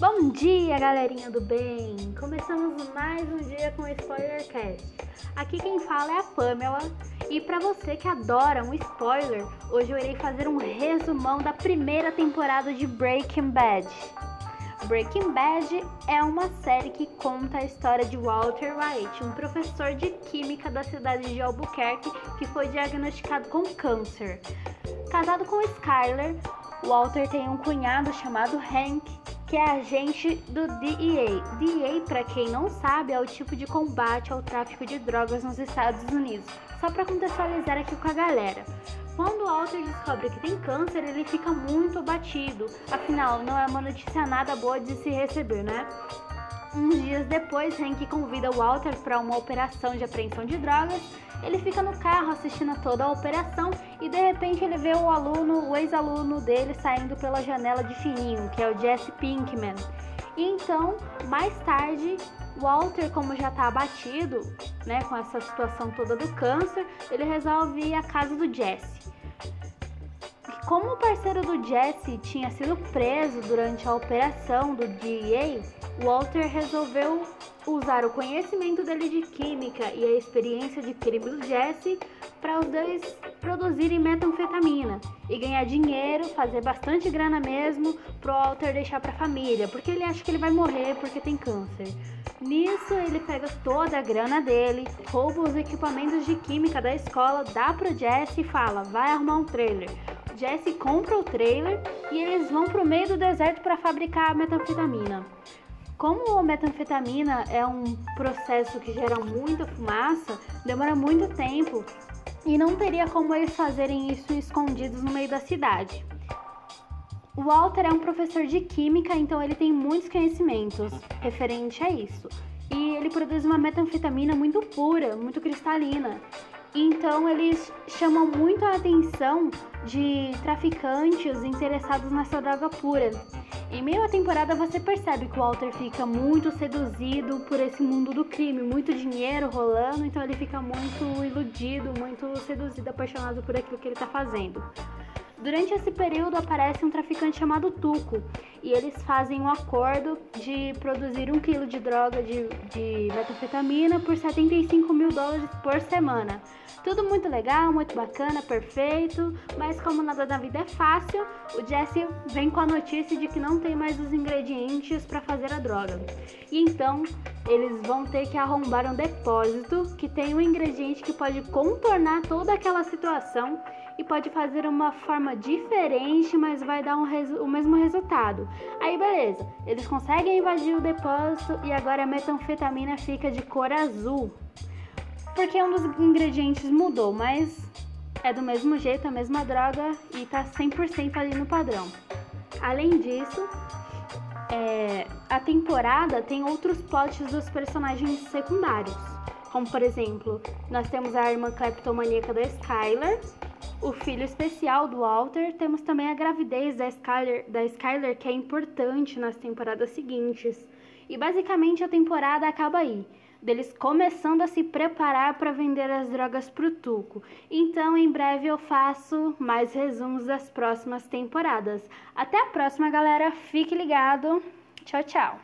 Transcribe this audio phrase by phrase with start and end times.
[0.00, 1.96] Bom dia, galerinha do bem!
[2.20, 4.86] Começamos mais um dia com o Spoilercast.
[5.34, 6.78] Aqui quem fala é a Pamela
[7.28, 12.12] e para você que adora um spoiler, hoje eu irei fazer um resumão da primeira
[12.12, 13.88] temporada de Breaking Bad.
[14.84, 20.10] Breaking Bad é uma série que conta a história de Walter White, um professor de
[20.30, 24.40] química da cidade de Albuquerque que foi diagnosticado com câncer.
[25.10, 26.36] Casado com Skyler,
[26.84, 29.02] Walter tem um cunhado chamado Hank
[29.48, 31.40] que é agente do DEA.
[31.58, 35.58] DEA, para quem não sabe, é o tipo de combate ao tráfico de drogas nos
[35.58, 36.46] Estados Unidos.
[36.80, 38.64] Só para contextualizar aqui com a galera.
[39.16, 42.66] Quando o Walter descobre que tem câncer, ele fica muito abatido.
[42.92, 45.88] Afinal, não é uma notícia nada boa de se receber, né?
[46.74, 51.00] Uns dias depois, Hank convida Walter para uma operação de apreensão de drogas.
[51.42, 55.70] Ele fica no carro assistindo toda a operação e de repente ele vê o aluno,
[55.70, 59.74] o ex-aluno dele saindo pela janela de fininho, que é o Jesse Pinkman.
[60.36, 62.16] E então, mais tarde,
[62.58, 64.40] Walter, como já está abatido,
[64.84, 68.98] né, com essa situação toda do câncer, ele resolve ir à casa do Jesse.
[70.66, 75.62] Como o parceiro do Jesse tinha sido preso durante a operação do DEA,
[76.00, 77.26] Walter resolveu
[77.66, 81.98] usar o conhecimento dele de química e a experiência de crime do Jesse
[82.40, 83.02] para os dois
[83.40, 89.66] produzirem metanfetamina e ganhar dinheiro, fazer bastante grana mesmo, pro Walter deixar para a família,
[89.66, 91.92] porque ele acha que ele vai morrer porque tem câncer.
[92.40, 97.72] Nisso, ele pega toda a grana dele, rouba os equipamentos de química da escola, dá
[97.72, 99.90] pro Jesse e fala: vai arrumar um trailer.
[100.36, 101.82] Jesse compra o trailer
[102.12, 105.26] e eles vão pro meio do deserto para fabricar a metanfetamina.
[105.98, 111.84] Como a metanfetamina é um processo que gera muita fumaça, demora muito tempo
[112.46, 116.06] e não teria como eles fazerem isso escondidos no meio da cidade.
[117.36, 122.28] O Walter é um professor de química, então ele tem muitos conhecimentos referente a isso.
[122.70, 126.20] E ele produz uma metanfetamina muito pura, muito cristalina.
[126.74, 129.50] Então eles chamam muito a atenção
[129.84, 133.10] de traficantes interessados nessa droga pura.
[133.70, 138.12] Em meio à temporada você percebe que o Walter fica muito seduzido por esse mundo
[138.12, 143.78] do crime, muito dinheiro rolando, então ele fica muito iludido, muito seduzido, apaixonado por aquilo
[143.78, 144.62] que ele está fazendo.
[145.42, 148.20] Durante esse período aparece um traficante chamado Tuco
[148.60, 154.16] e eles fazem um acordo de produzir um quilo de droga de, de metanfetamina por
[154.16, 156.42] 75 mil dólares por semana.
[156.82, 161.24] Tudo muito legal, muito bacana, perfeito, mas como nada da vida é fácil,
[161.54, 165.52] o Jesse vem com a notícia de que não tem mais os ingredientes para fazer
[165.52, 166.00] a droga.
[166.50, 167.04] E então
[167.48, 172.52] eles vão ter que arrombar um depósito que tem um ingrediente que pode contornar toda
[172.52, 173.58] aquela situação
[173.98, 177.04] e pode fazer uma forma diferente, mas vai dar um
[177.42, 178.48] o mesmo resultado.
[178.80, 184.32] Aí beleza, eles conseguem invadir o depósito e agora a metanfetamina fica de cor azul.
[185.34, 187.58] Porque um dos ingredientes mudou, mas
[188.22, 191.88] é do mesmo jeito, a mesma droga e tá 100% ali no padrão.
[192.60, 193.48] Além disso,
[194.50, 198.96] é, a temporada tem outros plots dos personagens secundários.
[199.52, 200.40] Como por exemplo,
[200.70, 203.20] nós temos a irmã cleptomaníaca da Skyler,
[203.82, 208.32] o filho especial do Walter, temos também a gravidez da Skyler, da Skyler que é
[208.32, 210.66] importante nas temporadas seguintes.
[211.08, 213.06] E basicamente a temporada acaba aí,
[213.40, 217.22] deles começando a se preparar para vender as drogas pro Tuco.
[217.50, 221.88] Então, em breve eu faço mais resumos das próximas temporadas.
[222.14, 223.30] Até a próxima, galera.
[223.30, 224.42] Fique ligado.
[224.88, 225.38] Tchau, tchau.